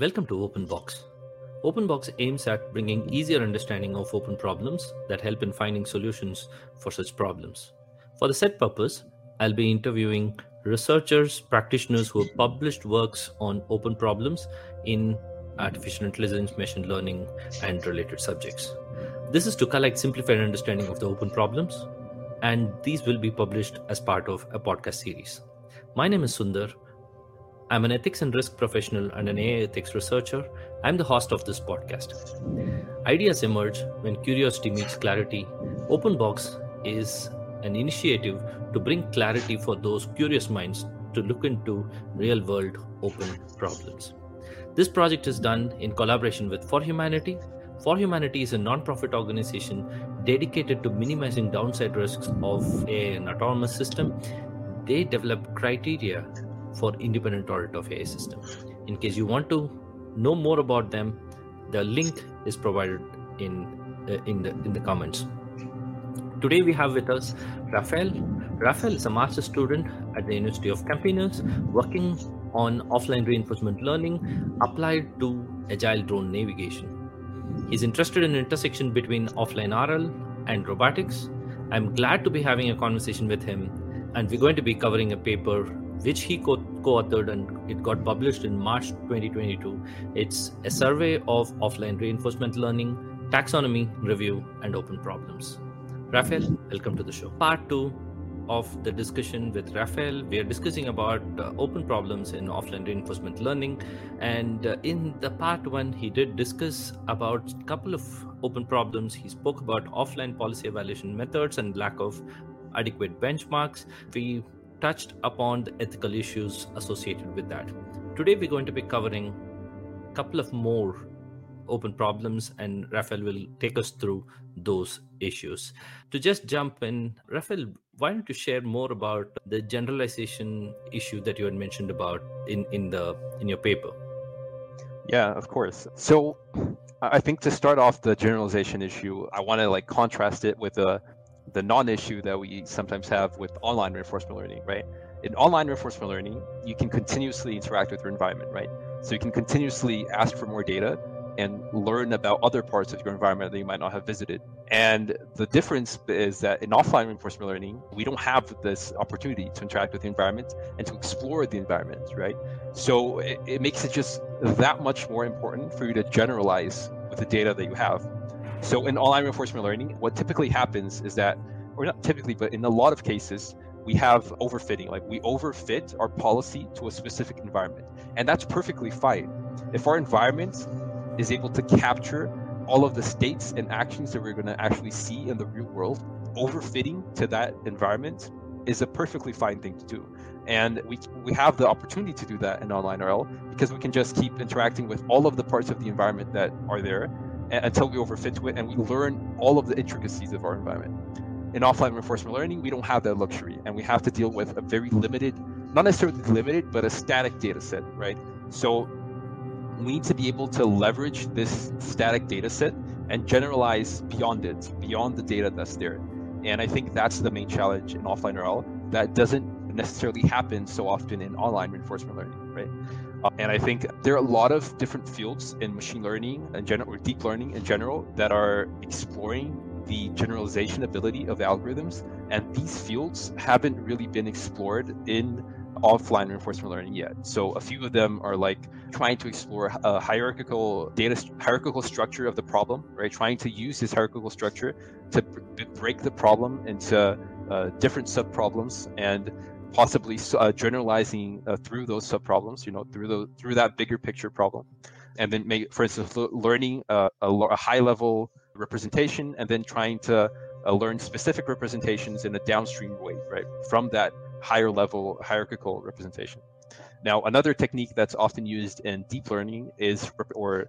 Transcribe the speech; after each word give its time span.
Welcome 0.00 0.24
to 0.28 0.34
OpenBox. 0.34 1.02
OpenBox 1.62 2.14
aims 2.18 2.46
at 2.46 2.72
bringing 2.72 3.12
easier 3.12 3.42
understanding 3.42 3.94
of 3.94 4.14
open 4.14 4.38
problems 4.38 4.90
that 5.10 5.20
help 5.20 5.42
in 5.42 5.52
finding 5.52 5.84
solutions 5.84 6.48
for 6.78 6.90
such 6.90 7.14
problems. 7.14 7.74
For 8.18 8.26
the 8.26 8.32
set 8.32 8.58
purpose, 8.58 9.04
I'll 9.38 9.52
be 9.52 9.70
interviewing 9.70 10.40
researchers, 10.64 11.40
practitioners 11.40 12.08
who 12.08 12.22
have 12.22 12.34
published 12.36 12.86
works 12.86 13.32
on 13.38 13.62
open 13.68 13.94
problems 13.94 14.48
in 14.86 15.18
artificial 15.58 16.06
intelligence, 16.06 16.56
machine 16.56 16.88
learning, 16.88 17.28
and 17.62 17.84
related 17.86 18.18
subjects. 18.18 18.72
This 19.30 19.46
is 19.46 19.54
to 19.56 19.66
collect 19.66 19.98
simplified 19.98 20.40
understanding 20.40 20.86
of 20.86 21.00
the 21.00 21.06
open 21.06 21.28
problems, 21.28 21.84
and 22.40 22.72
these 22.82 23.04
will 23.04 23.18
be 23.18 23.30
published 23.30 23.80
as 23.90 24.00
part 24.00 24.26
of 24.30 24.46
a 24.52 24.58
podcast 24.58 25.04
series. 25.04 25.42
My 25.94 26.08
name 26.08 26.24
is 26.24 26.34
Sundar. 26.34 26.72
I'm 27.72 27.86
an 27.86 27.92
ethics 27.92 28.20
and 28.20 28.34
risk 28.34 28.58
professional 28.58 29.10
and 29.12 29.30
an 29.30 29.38
AI 29.38 29.62
ethics 29.62 29.94
researcher. 29.94 30.44
I'm 30.84 30.98
the 30.98 31.04
host 31.04 31.32
of 31.32 31.46
this 31.46 31.58
podcast. 31.58 32.12
Ideas 33.06 33.42
emerge 33.44 33.80
when 34.02 34.22
curiosity 34.22 34.68
meets 34.68 34.94
clarity. 34.94 35.46
OpenBox 35.88 36.60
is 36.84 37.30
an 37.62 37.74
initiative 37.74 38.44
to 38.74 38.78
bring 38.78 39.10
clarity 39.10 39.56
for 39.56 39.74
those 39.74 40.06
curious 40.14 40.50
minds 40.50 40.84
to 41.14 41.22
look 41.22 41.46
into 41.46 41.88
real 42.14 42.42
world 42.42 42.76
open 43.00 43.38
problems. 43.56 44.12
This 44.74 44.88
project 44.88 45.26
is 45.26 45.40
done 45.40 45.72
in 45.80 45.92
collaboration 45.92 46.50
with 46.50 46.68
For 46.68 46.82
Humanity. 46.82 47.38
For 47.82 47.96
Humanity 47.96 48.42
is 48.42 48.52
a 48.52 48.58
non-profit 48.58 49.14
organization 49.14 49.88
dedicated 50.24 50.82
to 50.82 50.90
minimizing 50.90 51.50
downside 51.50 51.96
risks 51.96 52.30
of 52.42 52.86
an 52.86 53.30
autonomous 53.30 53.74
system. 53.74 54.20
They 54.84 55.04
develop 55.04 55.54
criteria 55.54 56.26
for 56.74 56.94
independent 57.00 57.50
audit 57.50 57.74
of 57.74 57.90
AI 57.92 58.04
system. 58.04 58.40
In 58.86 58.96
case 58.96 59.16
you 59.16 59.26
want 59.26 59.48
to 59.50 59.70
know 60.16 60.34
more 60.34 60.60
about 60.60 60.90
them, 60.90 61.18
the 61.70 61.82
link 61.84 62.22
is 62.46 62.56
provided 62.56 63.00
in 63.38 63.66
uh, 64.08 64.18
in 64.26 64.42
the 64.42 64.50
in 64.50 64.72
the 64.72 64.80
comments. 64.80 65.26
Today 66.40 66.62
we 66.62 66.72
have 66.72 66.94
with 66.94 67.08
us 67.08 67.34
Rafael. 67.70 68.10
Rafael 68.58 68.94
is 68.94 69.06
a 69.06 69.10
master 69.10 69.42
student 69.42 69.86
at 70.16 70.26
the 70.26 70.34
University 70.34 70.68
of 70.68 70.84
Campinas, 70.84 71.42
working 71.72 72.18
on 72.52 72.80
offline 72.88 73.26
reinforcement 73.26 73.82
learning 73.82 74.58
applied 74.60 75.08
to 75.20 75.28
agile 75.70 76.02
drone 76.02 76.30
navigation. 76.30 77.02
He's 77.70 77.82
interested 77.82 78.22
in 78.22 78.32
the 78.32 78.38
intersection 78.38 78.92
between 78.92 79.28
offline 79.28 79.72
RL 79.72 80.10
and 80.46 80.66
robotics. 80.66 81.28
I'm 81.70 81.94
glad 81.94 82.24
to 82.24 82.30
be 82.30 82.42
having 82.42 82.70
a 82.70 82.76
conversation 82.76 83.28
with 83.28 83.42
him, 83.42 83.70
and 84.14 84.30
we're 84.30 84.40
going 84.40 84.56
to 84.56 84.62
be 84.62 84.74
covering 84.74 85.12
a 85.12 85.16
paper 85.16 85.64
which 86.02 86.22
he 86.22 86.38
co 86.38 86.56
authored 86.82 87.30
and 87.30 87.70
it 87.70 87.82
got 87.82 88.04
published 88.04 88.44
in 88.44 88.58
March 88.58 88.88
2022. 88.90 89.82
It's 90.14 90.52
a 90.64 90.70
survey 90.70 91.16
of 91.28 91.52
offline 91.58 92.00
reinforcement 92.00 92.56
learning, 92.56 92.96
taxonomy, 93.30 93.88
review, 94.02 94.44
and 94.62 94.76
open 94.76 94.98
problems. 94.98 95.58
Rafael, 96.10 96.56
welcome 96.70 96.96
to 96.96 97.02
the 97.02 97.12
show. 97.12 97.30
Part 97.30 97.68
two 97.68 97.92
of 98.48 98.82
the 98.84 98.92
discussion 98.92 99.52
with 99.52 99.72
Rafael. 99.74 100.24
We 100.24 100.38
are 100.38 100.44
discussing 100.44 100.88
about 100.88 101.22
uh, 101.38 101.52
open 101.58 101.86
problems 101.86 102.32
in 102.32 102.48
offline 102.48 102.86
reinforcement 102.86 103.40
learning. 103.40 103.80
And 104.20 104.66
uh, 104.66 104.76
in 104.82 105.14
the 105.20 105.30
part 105.30 105.66
one, 105.66 105.92
he 105.92 106.10
did 106.10 106.36
discuss 106.36 106.92
about 107.08 107.52
a 107.52 107.64
couple 107.64 107.94
of 107.94 108.02
open 108.42 108.66
problems. 108.66 109.14
He 109.14 109.28
spoke 109.28 109.60
about 109.60 109.86
offline 109.86 110.36
policy 110.36 110.68
evaluation 110.68 111.16
methods 111.16 111.58
and 111.58 111.76
lack 111.76 112.00
of 112.00 112.20
adequate 112.74 113.20
benchmarks. 113.20 113.86
We 114.14 114.42
touched 114.82 115.14
upon 115.22 115.64
the 115.64 115.72
ethical 115.80 116.12
issues 116.12 116.66
associated 116.74 117.34
with 117.36 117.48
that. 117.48 117.70
Today, 118.16 118.34
we're 118.34 118.50
going 118.50 118.66
to 118.66 118.72
be 118.72 118.82
covering 118.82 119.32
a 120.10 120.14
couple 120.14 120.40
of 120.40 120.52
more 120.52 121.06
open 121.68 121.92
problems, 121.94 122.52
and 122.58 122.90
Rafael 122.92 123.22
will 123.22 123.46
take 123.60 123.78
us 123.78 123.90
through 123.90 124.26
those 124.56 125.00
issues. 125.20 125.72
To 126.10 126.18
just 126.18 126.46
jump 126.46 126.82
in, 126.82 127.14
Rafael, 127.28 127.66
why 127.98 128.12
don't 128.12 128.28
you 128.28 128.34
share 128.34 128.60
more 128.60 128.90
about 128.90 129.38
the 129.46 129.62
generalization 129.62 130.74
issue 130.90 131.20
that 131.22 131.38
you 131.38 131.44
had 131.44 131.54
mentioned 131.54 131.90
about 131.90 132.22
in, 132.48 132.66
in 132.72 132.90
the 132.90 133.16
in 133.40 133.48
your 133.48 133.58
paper? 133.58 133.92
Yeah, 135.08 135.32
of 135.32 135.48
course. 135.48 135.86
So 135.94 136.36
I 137.00 137.20
think 137.20 137.40
to 137.40 137.50
start 137.50 137.78
off 137.78 138.02
the 138.02 138.16
generalization 138.16 138.82
issue, 138.82 139.26
I 139.32 139.40
want 139.40 139.60
to 139.60 139.68
like 139.68 139.86
contrast 139.86 140.44
it 140.44 140.58
with 140.58 140.74
the 140.74 141.00
the 141.52 141.62
non-issue 141.62 142.22
that 142.22 142.38
we 142.38 142.64
sometimes 142.66 143.08
have 143.08 143.36
with 143.36 143.50
online 143.62 143.92
reinforcement 143.94 144.38
learning, 144.38 144.62
right? 144.64 144.84
In 145.22 145.34
online 145.34 145.66
reinforcement 145.66 146.10
learning, 146.10 146.46
you 146.60 146.74
can 146.74 146.88
continuously 146.90 147.56
interact 147.56 147.90
with 147.90 148.02
your 148.04 148.12
environment, 148.12 148.48
right? 148.50 148.70
So 149.00 149.14
you 149.14 149.18
can 149.18 149.32
continuously 149.32 150.06
ask 150.12 150.36
for 150.36 150.46
more 150.46 150.64
data 150.64 150.98
and 151.38 151.62
learn 151.72 152.12
about 152.12 152.38
other 152.42 152.62
parts 152.62 152.92
of 152.92 153.00
your 153.04 153.12
environment 153.14 153.50
that 153.52 153.58
you 153.58 153.64
might 153.64 153.80
not 153.80 153.92
have 153.92 154.04
visited. 154.04 154.42
And 154.70 155.16
the 155.34 155.46
difference 155.46 155.98
is 156.08 156.40
that 156.40 156.62
in 156.62 156.70
offline 156.70 157.06
reinforcement 157.06 157.48
learning, 157.50 157.82
we 157.92 158.04
don't 158.04 158.20
have 158.20 158.54
this 158.62 158.92
opportunity 158.98 159.50
to 159.54 159.62
interact 159.62 159.92
with 159.92 160.02
the 160.02 160.08
environment 160.08 160.54
and 160.78 160.86
to 160.86 160.94
explore 160.94 161.46
the 161.46 161.58
environment, 161.58 162.02
right? 162.16 162.36
So 162.74 163.18
it, 163.20 163.38
it 163.46 163.60
makes 163.62 163.84
it 163.84 163.92
just 163.92 164.20
that 164.40 164.80
much 164.80 165.08
more 165.08 165.24
important 165.24 165.72
for 165.74 165.86
you 165.86 165.94
to 165.94 166.04
generalize 166.04 166.90
with 167.10 167.18
the 167.18 167.26
data 167.26 167.54
that 167.54 167.66
you 167.66 167.74
have. 167.74 168.02
So 168.62 168.86
in 168.86 168.96
online 168.96 169.24
reinforcement 169.24 169.64
learning, 169.64 169.96
what 169.98 170.14
typically 170.14 170.48
happens 170.48 171.00
is 171.02 171.16
that, 171.16 171.36
or 171.76 171.84
not 171.84 172.00
typically, 172.02 172.34
but 172.34 172.54
in 172.54 172.64
a 172.64 172.68
lot 172.68 172.92
of 172.92 173.02
cases, 173.02 173.56
we 173.84 173.92
have 173.94 174.24
overfitting. 174.40 174.88
Like 174.88 175.02
we 175.08 175.18
overfit 175.20 175.94
our 175.98 176.08
policy 176.08 176.68
to 176.76 176.86
a 176.86 176.90
specific 176.90 177.38
environment. 177.38 177.86
And 178.16 178.26
that's 178.26 178.44
perfectly 178.44 178.90
fine. 178.90 179.30
If 179.72 179.88
our 179.88 179.98
environment 179.98 180.68
is 181.18 181.32
able 181.32 181.50
to 181.50 181.62
capture 181.62 182.30
all 182.68 182.84
of 182.84 182.94
the 182.94 183.02
states 183.02 183.52
and 183.56 183.70
actions 183.72 184.12
that 184.12 184.22
we're 184.22 184.32
going 184.32 184.46
to 184.46 184.60
actually 184.60 184.92
see 184.92 185.28
in 185.28 185.38
the 185.38 185.46
real 185.46 185.66
world, 185.66 186.00
overfitting 186.36 187.14
to 187.16 187.26
that 187.26 187.54
environment 187.66 188.30
is 188.66 188.80
a 188.80 188.86
perfectly 188.86 189.32
fine 189.32 189.58
thing 189.58 189.76
to 189.76 189.84
do. 189.86 190.16
And 190.46 190.80
we, 190.86 190.98
we 191.24 191.32
have 191.34 191.56
the 191.56 191.66
opportunity 191.66 192.12
to 192.12 192.26
do 192.26 192.38
that 192.38 192.62
in 192.62 192.70
online 192.70 193.02
RL 193.02 193.24
because 193.50 193.72
we 193.72 193.80
can 193.80 193.90
just 193.90 194.14
keep 194.14 194.40
interacting 194.40 194.86
with 194.86 195.04
all 195.08 195.26
of 195.26 195.34
the 195.34 195.42
parts 195.42 195.68
of 195.70 195.80
the 195.80 195.88
environment 195.88 196.32
that 196.32 196.52
are 196.68 196.80
there 196.80 197.10
until 197.50 197.88
we 197.88 197.96
overfit 197.96 198.38
to 198.40 198.48
it 198.48 198.58
and 198.58 198.68
we 198.68 198.76
learn 198.76 199.36
all 199.38 199.58
of 199.58 199.66
the 199.66 199.76
intricacies 199.78 200.32
of 200.32 200.44
our 200.44 200.54
environment. 200.54 200.94
In 201.54 201.62
offline 201.62 201.90
reinforcement 201.90 202.34
learning, 202.34 202.62
we 202.62 202.70
don't 202.70 202.84
have 202.84 203.02
that 203.02 203.16
luxury 203.16 203.58
and 203.66 203.74
we 203.74 203.82
have 203.82 204.02
to 204.02 204.10
deal 204.10 204.30
with 204.30 204.56
a 204.56 204.62
very 204.62 204.88
limited, 204.90 205.34
not 205.74 205.84
necessarily 205.84 206.22
limited, 206.22 206.70
but 206.72 206.84
a 206.84 206.90
static 206.90 207.38
data 207.40 207.60
set, 207.60 207.82
right? 207.94 208.16
So 208.50 208.88
we 209.78 209.84
need 209.92 210.04
to 210.04 210.14
be 210.14 210.28
able 210.28 210.48
to 210.48 210.64
leverage 210.64 211.26
this 211.28 211.72
static 211.78 212.26
data 212.26 212.48
set 212.48 212.74
and 213.08 213.26
generalize 213.26 214.00
beyond 214.02 214.44
it, 214.44 214.72
beyond 214.80 215.16
the 215.16 215.22
data 215.22 215.50
that's 215.50 215.76
there. 215.76 216.00
And 216.44 216.60
I 216.60 216.66
think 216.66 216.94
that's 216.94 217.20
the 217.20 217.30
main 217.30 217.48
challenge 217.48 217.94
in 217.94 218.02
offline 218.02 218.36
RL 218.36 218.64
that 218.90 219.14
doesn't 219.14 219.74
necessarily 219.74 220.22
happen 220.22 220.66
so 220.66 220.88
often 220.88 221.20
in 221.20 221.34
online 221.36 221.70
reinforcement 221.70 222.16
learning, 222.16 222.54
right? 222.54 222.68
Uh, 223.24 223.30
and 223.38 223.50
I 223.50 223.58
think 223.58 223.86
there 224.02 224.14
are 224.14 224.18
a 224.18 224.20
lot 224.20 224.52
of 224.52 224.76
different 224.78 225.08
fields 225.08 225.54
in 225.60 225.74
machine 225.74 226.02
learning 226.02 226.48
and 226.54 226.66
general 226.66 226.92
or 226.92 226.98
deep 226.98 227.24
learning 227.24 227.54
in 227.54 227.64
general 227.64 228.06
that 228.16 228.32
are 228.32 228.68
exploring 228.82 229.84
the 229.86 230.08
generalization 230.10 230.82
ability 230.82 231.26
of 231.26 231.38
algorithms. 231.38 232.02
And 232.30 232.54
these 232.54 232.80
fields 232.80 233.32
haven't 233.36 233.76
really 233.76 234.06
been 234.06 234.26
explored 234.26 234.94
in 235.06 235.44
offline 235.82 236.28
reinforcement 236.28 236.70
learning 236.70 236.94
yet. 236.94 237.12
So 237.22 237.52
a 237.52 237.60
few 237.60 237.84
of 237.84 237.92
them 237.92 238.20
are 238.22 238.36
like 238.36 238.58
trying 238.92 239.16
to 239.18 239.28
explore 239.28 239.72
a 239.82 240.00
hierarchical 240.00 240.90
data 240.90 241.22
hierarchical 241.40 241.82
structure 241.82 242.26
of 242.26 242.36
the 242.36 242.42
problem, 242.42 242.84
right? 242.94 243.10
Trying 243.10 243.38
to 243.38 243.50
use 243.50 243.80
this 243.80 243.92
hierarchical 243.92 244.30
structure 244.30 244.74
to 245.12 245.22
b- 245.22 245.64
break 245.74 245.98
the 245.98 246.10
problem 246.10 246.66
into 246.66 247.18
uh, 247.50 247.70
different 247.80 248.08
subproblems 248.08 248.92
and 248.98 249.30
possibly 249.72 250.18
uh, 250.38 250.52
generalizing 250.52 251.42
uh, 251.46 251.56
through 251.56 251.86
those 251.86 252.06
subproblems, 252.06 252.66
you 252.66 252.72
know, 252.72 252.84
through 252.92 253.08
the 253.08 253.28
through 253.38 253.54
that 253.54 253.76
bigger 253.76 253.98
picture 253.98 254.30
problem, 254.30 254.66
and 255.18 255.32
then 255.32 255.46
make, 255.46 255.72
for 255.72 255.82
instance, 255.82 256.16
learning 256.16 256.82
a, 256.88 257.10
a, 257.20 257.28
a 257.28 257.56
high 257.56 257.80
level 257.80 258.30
representation 258.54 259.34
and 259.38 259.48
then 259.48 259.64
trying 259.64 259.98
to 259.98 260.30
uh, 260.66 260.72
learn 260.72 260.98
specific 260.98 261.48
representations 261.48 262.24
in 262.24 262.34
a 262.34 262.38
downstream 262.40 262.98
way, 263.00 263.14
right, 263.30 263.44
from 263.68 263.88
that 263.90 264.12
higher 264.42 264.70
level 264.70 265.18
hierarchical 265.22 265.80
representation. 265.82 266.40
Now, 267.04 267.22
another 267.22 267.52
technique 267.54 267.90
that's 267.96 268.14
often 268.14 268.46
used 268.46 268.80
in 268.80 269.04
deep 269.08 269.30
learning 269.30 269.72
is, 269.78 270.10
or 270.34 270.66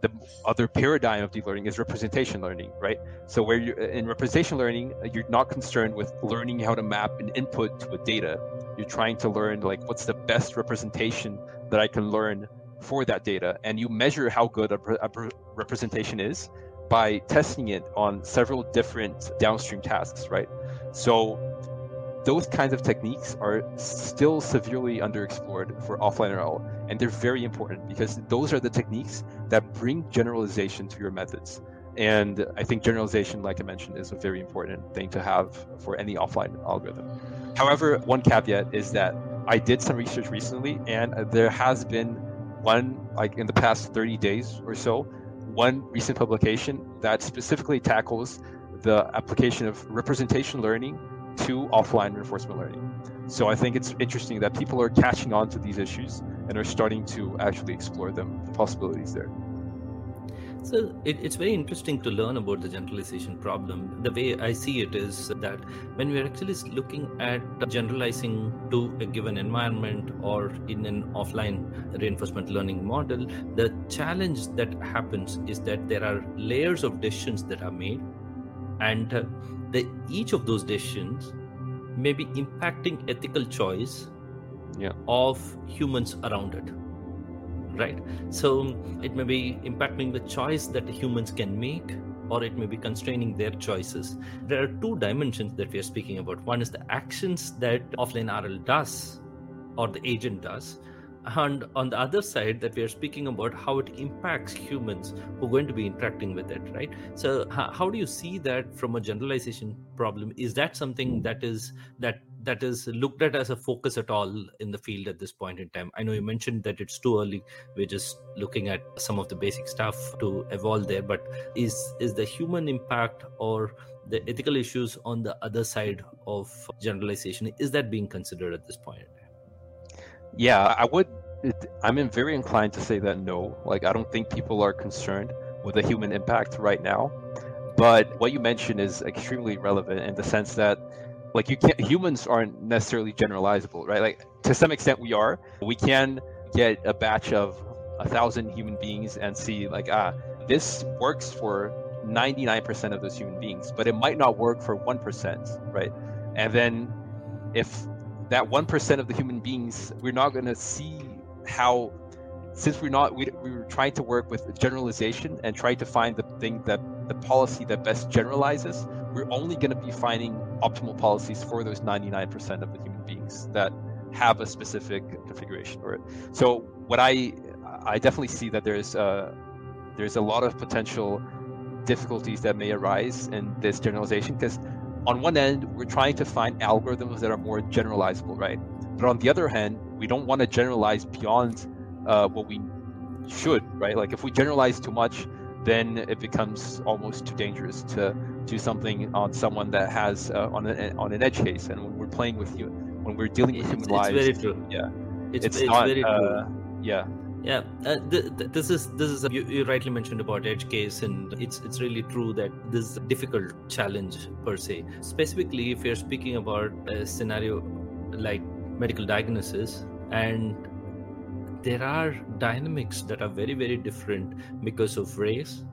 the 0.00 0.10
other 0.44 0.68
paradigm 0.68 1.24
of 1.24 1.30
deep 1.30 1.46
learning 1.46 1.66
is 1.66 1.78
representation 1.78 2.40
learning, 2.40 2.72
right? 2.78 2.98
So 3.26 3.42
where 3.42 3.58
you 3.58 3.74
in 3.74 4.06
representation 4.06 4.58
learning, 4.58 4.94
you're 5.12 5.28
not 5.28 5.48
concerned 5.48 5.94
with 5.94 6.12
learning 6.22 6.60
how 6.60 6.74
to 6.74 6.82
map 6.82 7.12
an 7.20 7.30
input 7.34 7.80
to 7.80 7.90
a 7.90 7.98
data. 8.04 8.38
You're 8.76 8.86
trying 8.86 9.16
to 9.18 9.28
learn 9.28 9.60
like 9.60 9.86
what's 9.88 10.04
the 10.04 10.14
best 10.14 10.56
representation 10.56 11.38
that 11.70 11.80
I 11.80 11.88
can 11.88 12.10
learn 12.10 12.48
for 12.80 13.04
that 13.04 13.24
data, 13.24 13.58
and 13.64 13.78
you 13.78 13.88
measure 13.88 14.30
how 14.30 14.46
good 14.48 14.72
a, 14.72 14.78
a 15.02 15.10
representation 15.56 16.20
is 16.20 16.48
by 16.88 17.18
testing 17.28 17.68
it 17.68 17.84
on 17.96 18.24
several 18.24 18.62
different 18.62 19.30
downstream 19.38 19.80
tasks, 19.82 20.28
right? 20.28 20.48
So 20.92 21.38
those 22.24 22.46
kinds 22.46 22.72
of 22.72 22.82
techniques 22.82 23.36
are 23.40 23.62
still 23.76 24.40
severely 24.40 24.98
underexplored 24.98 25.84
for 25.86 25.98
offline 25.98 26.36
RL, 26.36 26.64
and 26.88 26.98
they're 26.98 27.08
very 27.08 27.44
important 27.44 27.88
because 27.88 28.20
those 28.28 28.52
are 28.52 28.60
the 28.60 28.70
techniques 28.70 29.24
that 29.48 29.72
bring 29.74 30.08
generalization 30.10 30.88
to 30.88 30.98
your 30.98 31.10
methods. 31.10 31.60
And 31.96 32.46
I 32.56 32.64
think 32.64 32.82
generalization, 32.82 33.42
like 33.42 33.60
I 33.60 33.64
mentioned, 33.64 33.98
is 33.98 34.12
a 34.12 34.16
very 34.16 34.40
important 34.40 34.94
thing 34.94 35.08
to 35.10 35.22
have 35.22 35.56
for 35.80 35.96
any 35.96 36.14
offline 36.14 36.62
algorithm. 36.64 37.08
However, 37.56 37.98
one 37.98 38.22
caveat 38.22 38.72
is 38.72 38.92
that 38.92 39.16
I 39.46 39.58
did 39.58 39.82
some 39.82 39.96
research 39.96 40.28
recently, 40.28 40.78
and 40.86 41.14
there 41.32 41.50
has 41.50 41.84
been 41.84 42.14
one, 42.62 43.08
like 43.14 43.38
in 43.38 43.46
the 43.46 43.52
past 43.52 43.94
30 43.94 44.16
days 44.18 44.60
or 44.64 44.74
so, 44.74 45.02
one 45.54 45.82
recent 45.90 46.18
publication 46.18 46.86
that 47.00 47.22
specifically 47.22 47.80
tackles 47.80 48.40
the 48.82 49.10
application 49.14 49.66
of 49.66 49.84
representation 49.90 50.60
learning 50.60 50.98
to 51.46 51.66
offline 51.68 52.14
reinforcement 52.14 52.58
learning. 52.58 52.84
So 53.26 53.48
I 53.48 53.54
think 53.54 53.76
it's 53.76 53.94
interesting 53.98 54.40
that 54.40 54.58
people 54.58 54.80
are 54.80 54.88
catching 54.88 55.32
on 55.32 55.48
to 55.50 55.58
these 55.58 55.78
issues 55.78 56.22
and 56.48 56.56
are 56.56 56.64
starting 56.64 57.04
to 57.06 57.36
actually 57.38 57.74
explore 57.74 58.10
them, 58.10 58.40
the 58.46 58.52
possibilities 58.52 59.12
there. 59.12 59.30
So 60.62 61.00
it, 61.04 61.18
it's 61.22 61.36
very 61.36 61.54
interesting 61.54 62.00
to 62.02 62.10
learn 62.10 62.36
about 62.36 62.60
the 62.60 62.68
generalization 62.68 63.38
problem. 63.38 64.02
The 64.02 64.10
way 64.10 64.38
I 64.38 64.52
see 64.52 64.80
it 64.80 64.94
is 64.94 65.28
that 65.28 65.60
when 65.94 66.10
we're 66.10 66.26
actually 66.26 66.54
looking 66.72 67.08
at 67.20 67.40
generalizing 67.68 68.52
to 68.70 68.94
a 69.00 69.06
given 69.06 69.38
environment 69.38 70.10
or 70.20 70.50
in 70.66 70.84
an 70.84 71.04
offline 71.14 71.98
reinforcement 72.00 72.50
learning 72.50 72.84
model, 72.84 73.26
the 73.54 73.72
challenge 73.88 74.48
that 74.56 74.74
happens 74.82 75.38
is 75.46 75.60
that 75.60 75.88
there 75.88 76.04
are 76.04 76.24
layers 76.36 76.84
of 76.84 77.00
decisions 77.00 77.44
that 77.44 77.62
are 77.62 77.70
made, 77.70 78.02
and 78.80 79.14
uh, 79.14 79.22
the, 79.70 79.86
each 80.08 80.32
of 80.32 80.46
those 80.46 80.64
decisions 80.64 81.32
may 81.96 82.12
be 82.12 82.26
impacting 82.26 83.08
ethical 83.10 83.44
choice 83.44 84.08
yeah. 84.78 84.92
of 85.06 85.40
humans 85.66 86.16
around 86.22 86.54
it 86.54 86.72
right? 87.78 87.98
So 88.30 88.76
it 89.02 89.14
may 89.14 89.24
be 89.24 89.58
impacting 89.64 90.12
the 90.12 90.20
choice 90.20 90.66
that 90.68 90.88
humans 90.88 91.30
can 91.30 91.58
make 91.58 91.96
or 92.28 92.44
it 92.44 92.58
may 92.58 92.66
be 92.66 92.76
constraining 92.76 93.36
their 93.36 93.50
choices. 93.50 94.16
There 94.46 94.62
are 94.62 94.66
two 94.66 94.98
dimensions 94.98 95.54
that 95.54 95.72
we 95.72 95.78
are 95.78 95.84
speaking 95.84 96.18
about. 96.18 96.42
One 96.44 96.60
is 96.60 96.70
the 96.70 96.82
actions 96.90 97.52
that 97.58 97.90
offline 97.92 98.28
rl 98.42 98.58
does 98.58 99.20
or 99.76 99.88
the 99.88 100.00
agent 100.04 100.42
does 100.42 100.80
and 101.26 101.64
on 101.76 101.90
the 101.90 101.98
other 101.98 102.22
side 102.22 102.60
that 102.60 102.74
we 102.74 102.82
are 102.82 102.88
speaking 102.88 103.26
about 103.26 103.52
how 103.52 103.78
it 103.78 103.90
impacts 103.96 104.52
humans 104.52 105.14
who 105.38 105.46
are 105.46 105.50
going 105.50 105.66
to 105.66 105.72
be 105.72 105.86
interacting 105.86 106.34
with 106.34 106.50
it 106.50 106.62
right? 106.74 106.90
So 107.14 107.48
how 107.50 107.90
do 107.90 107.98
you 107.98 108.06
see 108.06 108.38
that 108.38 108.74
from 108.74 108.96
a 108.96 109.00
generalization 109.00 109.76
problem? 109.96 110.32
Is 110.36 110.54
that 110.54 110.76
something 110.76 111.22
that 111.22 111.44
is 111.44 111.72
that 111.98 112.20
that 112.44 112.62
is 112.62 112.86
looked 112.86 113.20
at 113.20 113.34
as 113.34 113.50
a 113.50 113.56
focus 113.56 113.98
at 113.98 114.10
all 114.10 114.46
in 114.60 114.70
the 114.70 114.78
field 114.78 115.08
at 115.08 115.18
this 115.18 115.32
point 115.32 115.60
in 115.60 115.68
time? 115.70 115.90
I 115.96 116.02
know 116.02 116.12
you 116.12 116.22
mentioned 116.22 116.62
that 116.64 116.80
it's 116.80 116.98
too 116.98 117.20
early. 117.20 117.42
We're 117.76 117.86
just 117.86 118.18
looking 118.36 118.68
at 118.68 118.82
some 118.96 119.18
of 119.18 119.28
the 119.28 119.36
basic 119.36 119.68
stuff 119.68 119.96
to 120.20 120.46
evolve 120.50 120.88
there 120.88 121.02
but 121.02 121.26
is 121.54 121.74
is 122.00 122.14
the 122.14 122.24
human 122.24 122.68
impact 122.68 123.24
or 123.38 123.74
the 124.08 124.26
ethical 124.28 124.56
issues 124.56 124.96
on 125.04 125.22
the 125.22 125.36
other 125.42 125.64
side 125.64 126.02
of 126.26 126.50
generalization 126.80 127.52
is 127.58 127.70
that 127.70 127.90
being 127.90 128.08
considered 128.08 128.54
at 128.54 128.66
this 128.66 128.76
point 128.76 129.04
yeah, 130.38 130.74
I 130.78 130.86
would. 130.86 131.08
It, 131.44 131.56
I'm 131.82 132.10
very 132.10 132.34
inclined 132.34 132.74
to 132.74 132.82
say 132.82 133.00
that 133.00 133.18
no. 133.18 133.58
Like, 133.64 133.84
I 133.84 133.92
don't 133.92 134.10
think 134.12 134.30
people 134.30 134.62
are 134.62 134.74
concerned 134.74 135.34
with 135.64 135.76
the 135.76 135.82
human 135.82 136.12
impact 136.12 136.58
right 136.58 136.82
now. 136.82 137.12
But 137.76 138.08
what 138.18 138.32
you 138.32 138.40
mentioned 138.40 138.80
is 138.80 139.02
extremely 139.02 139.58
relevant 139.58 140.00
in 140.00 140.14
the 140.16 140.24
sense 140.24 140.54
that, 140.56 140.78
like, 141.34 141.50
you 141.50 141.56
can't. 141.56 141.80
Humans 141.80 142.26
aren't 142.26 142.60
necessarily 142.60 143.14
generalizable, 143.14 143.86
right? 143.86 144.02
Like, 144.02 144.24
to 144.44 144.54
some 144.54 144.72
extent, 144.72 145.00
we 145.00 145.14
are. 145.14 145.40
We 145.62 145.76
can 145.76 146.20
get 146.54 146.78
a 146.84 146.94
batch 146.94 147.32
of 147.32 147.62
a 148.00 148.08
thousand 148.08 148.50
human 148.50 148.76
beings 148.80 149.16
and 149.18 149.36
see, 149.36 149.68
like, 149.68 149.88
ah, 149.90 150.14
this 150.48 150.84
works 151.00 151.32
for 151.32 151.74
99% 152.04 152.94
of 152.94 153.02
those 153.02 153.16
human 153.16 153.40
beings, 153.40 153.72
but 153.76 153.88
it 153.88 153.94
might 153.94 154.18
not 154.18 154.38
work 154.38 154.62
for 154.62 154.76
1%, 154.76 155.48
right? 155.72 155.92
And 156.36 156.52
then 156.52 156.94
if 157.54 157.86
that 158.30 158.44
1% 158.44 158.98
of 158.98 159.08
the 159.08 159.14
human 159.14 159.40
beings, 159.40 159.92
we're 160.00 160.12
not 160.12 160.32
going 160.32 160.44
to 160.44 160.54
see 160.54 161.00
how, 161.46 161.92
since 162.52 162.80
we're 162.80 162.90
not, 162.90 163.14
we, 163.14 163.28
we 163.42 163.50
were 163.50 163.64
trying 163.64 163.92
to 163.92 164.02
work 164.02 164.30
with 164.30 164.58
generalization 164.58 165.40
and 165.44 165.56
trying 165.56 165.76
to 165.76 165.86
find 165.86 166.16
the 166.16 166.24
thing 166.38 166.62
that, 166.64 166.80
the 167.08 167.14
policy 167.14 167.64
that 167.64 167.82
best 167.84 168.10
generalizes, 168.10 168.86
we're 169.14 169.30
only 169.30 169.56
going 169.56 169.70
to 169.70 169.76
be 169.76 169.90
finding 169.90 170.34
optimal 170.62 170.96
policies 170.96 171.42
for 171.42 171.64
those 171.64 171.80
99% 171.80 172.62
of 172.62 172.72
the 172.72 172.82
human 172.82 173.02
beings 173.06 173.48
that 173.52 173.72
have 174.12 174.40
a 174.40 174.46
specific 174.46 175.08
configuration 175.26 175.80
it. 175.94 176.00
So 176.32 176.58
what 176.86 177.00
I, 177.00 177.32
I 177.82 177.98
definitely 177.98 178.28
see 178.28 178.50
that 178.50 178.64
there's, 178.64 178.94
uh, 178.94 179.32
there's 179.96 180.16
a 180.16 180.20
lot 180.20 180.44
of 180.44 180.58
potential 180.58 181.22
difficulties 181.84 182.42
that 182.42 182.56
may 182.56 182.70
arise 182.70 183.28
in 183.28 183.54
this 183.60 183.80
generalization 183.80 184.34
because 184.34 184.58
on 185.08 185.22
one 185.22 185.38
end, 185.38 185.64
we're 185.74 185.86
trying 185.86 186.14
to 186.16 186.24
find 186.26 186.60
algorithms 186.60 187.20
that 187.20 187.30
are 187.30 187.38
more 187.38 187.60
generalizable, 187.62 188.36
right? 188.38 188.60
But 188.98 189.08
on 189.08 189.18
the 189.18 189.30
other 189.30 189.48
hand, 189.48 189.78
we 189.96 190.06
don't 190.06 190.26
want 190.26 190.42
to 190.42 190.46
generalize 190.46 191.06
beyond 191.06 191.66
uh, 192.06 192.28
what 192.28 192.46
we 192.46 192.60
should, 193.26 193.62
right? 193.80 193.96
Like 193.96 194.12
if 194.12 194.22
we 194.22 194.30
generalize 194.30 194.78
too 194.78 194.90
much, 194.90 195.26
then 195.64 195.96
it 195.96 196.20
becomes 196.20 196.82
almost 196.84 197.24
too 197.26 197.34
dangerous 197.36 197.82
to 197.94 198.14
do 198.44 198.58
something 198.58 199.14
on 199.14 199.32
someone 199.32 199.70
that 199.70 199.90
has 199.90 200.30
uh, 200.30 200.50
on 200.52 200.66
an 200.66 200.98
on 200.98 201.12
an 201.12 201.22
edge 201.22 201.38
case. 201.42 201.68
And 201.68 201.82
when 201.82 201.96
we're 201.96 202.14
playing 202.18 202.36
with 202.36 202.58
you, 202.58 202.66
when 203.02 203.16
we're 203.16 203.28
dealing 203.28 203.56
with 203.56 203.66
human 203.66 203.80
it's, 203.80 203.90
lives, 203.90 204.16
it's 204.16 204.38
very 204.40 204.54
true. 204.54 204.66
Yeah, 204.70 204.90
it's, 205.32 205.46
it's, 205.46 205.56
it's 205.56 205.66
not, 205.66 205.86
very 205.86 206.04
uh. 206.04 206.44
Yeah, 206.82 207.06
yeah, 207.42 207.62
uh, 207.86 207.96
th- 208.10 208.36
th- 208.36 208.50
this 208.52 208.68
is 208.70 208.88
this 208.96 209.10
is 209.10 209.24
a, 209.24 209.30
you, 209.30 209.44
you, 209.44 209.64
rightly 209.64 209.90
mentioned 209.90 210.20
about 210.20 210.46
edge 210.46 210.68
case, 210.68 211.02
and 211.02 211.32
it's 211.40 211.60
it's 211.60 211.80
really 211.80 212.02
true 212.02 212.32
that 212.34 212.50
this 212.72 212.90
is 212.90 212.96
a 212.96 213.00
difficult 213.00 213.52
challenge 213.68 214.16
per 214.44 214.56
se. 214.56 214.84
Specifically, 215.00 215.70
if 215.70 215.84
you're 215.84 215.96
speaking 215.96 216.36
about 216.36 216.72
a 216.88 217.06
scenario 217.06 217.60
like 218.10 218.42
medical 218.78 219.06
diagnosis, 219.06 219.86
and 220.10 220.56
there 221.62 221.82
are 221.82 222.12
dynamics 222.38 223.02
that 223.02 223.22
are 223.22 223.28
very 223.28 223.54
very 223.54 223.76
different 223.76 224.34
because 224.64 224.96
of 224.96 225.16
race, 225.18 225.64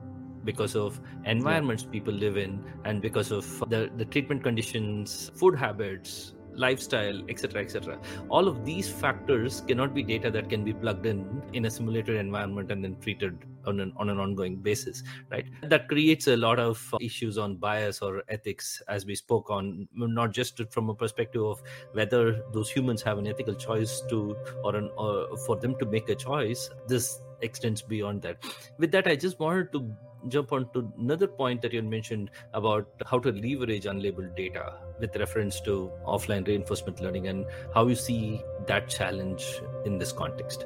because 0.44 0.76
of 0.76 1.00
environments 1.24 1.82
yeah. 1.82 1.90
people 1.90 2.14
live 2.14 2.36
in, 2.36 2.64
and 2.84 3.02
because 3.02 3.32
of 3.32 3.44
the 3.68 3.90
the 3.96 4.04
treatment 4.04 4.44
conditions, 4.44 5.32
food 5.34 5.58
habits, 5.58 6.35
lifestyle 6.56 7.22
etc 7.28 7.62
etc 7.62 7.98
all 8.28 8.48
of 8.48 8.64
these 8.64 8.88
factors 8.88 9.62
cannot 9.68 9.94
be 9.94 10.02
data 10.02 10.30
that 10.30 10.48
can 10.48 10.64
be 10.64 10.72
plugged 10.72 11.06
in 11.06 11.42
in 11.52 11.64
a 11.66 11.70
simulated 11.70 12.16
environment 12.16 12.70
and 12.70 12.84
then 12.84 12.96
treated 13.00 13.36
on 13.66 13.80
an, 13.80 13.92
on 13.96 14.08
an 14.08 14.18
ongoing 14.18 14.56
basis 14.56 15.02
right? 15.30 15.46
That 15.62 15.88
creates 15.88 16.28
a 16.28 16.36
lot 16.36 16.58
of 16.58 16.82
uh, 16.92 16.98
issues 17.00 17.38
on 17.38 17.56
bias 17.56 18.00
or 18.00 18.22
ethics 18.28 18.82
as 18.88 19.06
we 19.06 19.14
spoke 19.14 19.50
on 19.50 19.88
not 19.94 20.32
just 20.32 20.60
from 20.70 20.88
a 20.88 20.94
perspective 20.94 21.42
of 21.42 21.62
whether 21.92 22.42
those 22.52 22.70
humans 22.70 23.02
have 23.02 23.18
an 23.18 23.26
ethical 23.26 23.54
choice 23.54 24.02
to 24.08 24.36
or, 24.62 24.76
an, 24.76 24.90
or 24.96 25.36
for 25.46 25.56
them 25.56 25.76
to 25.78 25.86
make 25.86 26.08
a 26.08 26.14
choice. 26.14 26.70
This 26.86 27.20
extends 27.42 27.82
beyond 27.82 28.22
that. 28.22 28.42
With 28.78 28.90
that 28.92 29.06
i 29.06 29.16
just 29.16 29.38
wanted 29.38 29.72
to 29.72 29.92
jump 30.28 30.52
on 30.52 30.68
to 30.72 30.92
another 30.98 31.26
point 31.26 31.62
that 31.62 31.72
you 31.72 31.82
mentioned 31.82 32.30
about 32.52 32.86
how 33.06 33.18
to 33.18 33.32
leverage 33.32 33.84
unlabeled 33.84 34.34
data 34.36 34.74
with 35.00 35.16
reference 35.16 35.60
to 35.60 35.90
offline 36.06 36.46
reinforcement 36.46 37.00
learning 37.00 37.28
and 37.28 37.46
how 37.74 37.86
you 37.86 37.94
see 37.94 38.42
that 38.66 38.88
challenge 38.88 39.60
in 39.84 39.98
this 39.98 40.12
context. 40.12 40.64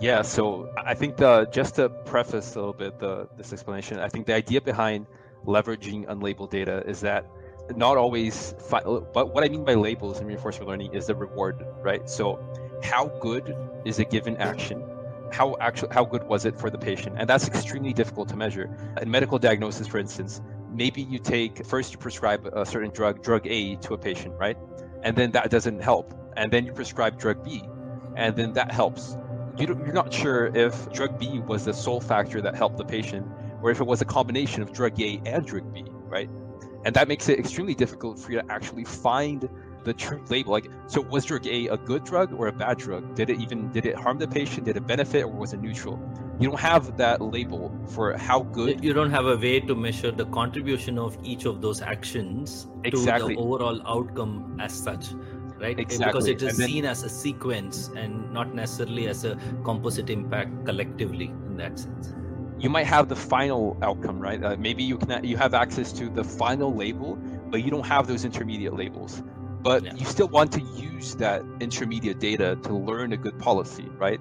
Yeah, 0.00 0.22
so 0.22 0.72
I 0.76 0.94
think 0.94 1.16
the 1.16 1.46
just 1.52 1.76
to 1.76 1.88
preface 1.88 2.56
a 2.56 2.58
little 2.58 2.72
bit 2.72 2.98
the 2.98 3.28
this 3.36 3.52
explanation, 3.52 4.00
I 4.00 4.08
think 4.08 4.26
the 4.26 4.34
idea 4.34 4.60
behind 4.60 5.06
leveraging 5.46 6.06
unlabeled 6.06 6.50
data 6.50 6.82
is 6.86 7.00
that 7.00 7.24
not 7.76 7.96
always 7.96 8.54
fi- 8.58 8.82
but 8.82 9.32
what 9.32 9.44
I 9.44 9.48
mean 9.48 9.64
by 9.64 9.74
labels 9.74 10.20
in 10.20 10.26
reinforcement 10.26 10.68
learning 10.68 10.94
is 10.94 11.06
the 11.06 11.14
reward, 11.14 11.64
right? 11.82 12.08
So 12.08 12.40
how 12.82 13.06
good 13.20 13.54
is 13.84 14.00
a 14.00 14.04
given 14.04 14.36
action 14.38 14.82
how 15.32 15.56
actually 15.60 15.92
how 15.92 16.04
good 16.04 16.24
was 16.24 16.44
it 16.44 16.58
for 16.58 16.70
the 16.70 16.78
patient? 16.78 17.16
And 17.18 17.28
that's 17.28 17.46
extremely 17.48 17.92
difficult 17.92 18.28
to 18.30 18.36
measure. 18.36 18.68
In 19.00 19.10
medical 19.10 19.38
diagnosis 19.38 19.86
for 19.86 19.98
instance 19.98 20.40
maybe 20.70 21.02
you 21.02 21.18
take 21.18 21.64
first 21.66 21.92
you 21.92 21.98
prescribe 21.98 22.46
a 22.52 22.64
certain 22.64 22.90
drug 22.90 23.22
drug 23.22 23.46
a 23.46 23.76
to 23.76 23.94
a 23.94 23.98
patient 23.98 24.34
right? 24.38 24.56
And 25.02 25.16
then 25.16 25.32
that 25.32 25.50
doesn't 25.50 25.82
help. 25.82 26.14
And 26.36 26.52
then 26.52 26.64
you 26.66 26.72
prescribe 26.72 27.18
drug 27.18 27.44
b 27.44 27.64
and 28.16 28.36
then 28.36 28.52
that 28.52 28.70
helps. 28.72 29.16
You 29.58 29.66
you're 29.66 29.92
not 29.92 30.12
sure 30.12 30.46
if 30.54 30.90
drug 30.92 31.18
b 31.18 31.40
was 31.40 31.64
the 31.64 31.74
sole 31.74 32.00
factor 32.00 32.40
that 32.40 32.54
helped 32.54 32.78
the 32.78 32.84
patient 32.84 33.26
or 33.62 33.70
if 33.70 33.80
it 33.80 33.86
was 33.86 34.00
a 34.00 34.04
combination 34.04 34.62
of 34.62 34.72
drug 34.72 35.00
a 35.00 35.20
and 35.26 35.46
drug 35.46 35.72
b 35.72 35.84
right? 36.08 36.28
And 36.84 36.94
that 36.96 37.08
makes 37.08 37.28
it 37.28 37.38
extremely 37.38 37.74
difficult 37.74 38.18
for 38.18 38.32
you 38.32 38.40
to 38.40 38.52
actually 38.52 38.84
find 38.84 39.48
the 39.84 39.92
true 39.92 40.22
label. 40.28 40.52
Like, 40.52 40.68
so 40.86 41.00
was 41.00 41.24
drug 41.24 41.46
A 41.46 41.68
a 41.68 41.76
good 41.76 42.04
drug 42.04 42.32
or 42.32 42.48
a 42.48 42.52
bad 42.52 42.78
drug? 42.78 43.14
Did 43.14 43.30
it 43.30 43.40
even 43.40 43.70
did 43.72 43.86
it 43.86 43.96
harm 43.96 44.18
the 44.18 44.28
patient? 44.28 44.66
Did 44.66 44.76
it 44.76 44.86
benefit 44.86 45.24
or 45.24 45.32
was 45.32 45.52
it 45.52 45.60
neutral? 45.60 46.00
You 46.40 46.48
don't 46.48 46.60
have 46.60 46.96
that 46.96 47.20
label 47.20 47.72
for 47.88 48.16
how 48.16 48.40
good. 48.42 48.82
You 48.82 48.92
don't 48.92 49.10
have 49.10 49.26
a 49.26 49.36
way 49.36 49.60
to 49.60 49.74
measure 49.74 50.10
the 50.10 50.26
contribution 50.26 50.98
of 50.98 51.16
each 51.22 51.44
of 51.44 51.60
those 51.60 51.82
actions 51.82 52.68
exactly. 52.84 53.34
to 53.34 53.40
the 53.40 53.46
overall 53.46 53.80
outcome 53.86 54.58
as 54.60 54.72
such 54.72 55.06
right 55.62 55.78
exactly. 55.78 56.06
because 56.06 56.26
it 56.26 56.42
is 56.42 56.56
then, 56.56 56.68
seen 56.68 56.84
as 56.84 57.04
a 57.04 57.08
sequence 57.08 57.88
and 57.96 58.32
not 58.32 58.54
necessarily 58.54 59.06
as 59.06 59.24
a 59.24 59.38
composite 59.64 60.10
impact 60.10 60.50
collectively 60.64 61.26
in 61.46 61.56
that 61.56 61.78
sense 61.78 62.14
you 62.58 62.68
might 62.68 62.86
have 62.86 63.08
the 63.08 63.16
final 63.16 63.76
outcome 63.82 64.18
right 64.18 64.42
uh, 64.42 64.56
maybe 64.58 64.82
you 64.82 64.98
can 64.98 65.24
you 65.24 65.36
have 65.36 65.54
access 65.54 65.92
to 65.92 66.08
the 66.08 66.24
final 66.24 66.74
label 66.74 67.16
but 67.50 67.62
you 67.64 67.70
don't 67.70 67.86
have 67.86 68.06
those 68.06 68.24
intermediate 68.24 68.74
labels 68.74 69.22
but 69.62 69.84
yeah. 69.84 69.94
you 69.94 70.04
still 70.04 70.28
want 70.28 70.52
to 70.52 70.60
use 70.60 71.14
that 71.16 71.42
intermediate 71.60 72.18
data 72.18 72.58
to 72.62 72.72
learn 72.74 73.12
a 73.12 73.16
good 73.16 73.38
policy 73.38 73.88
right? 73.96 74.20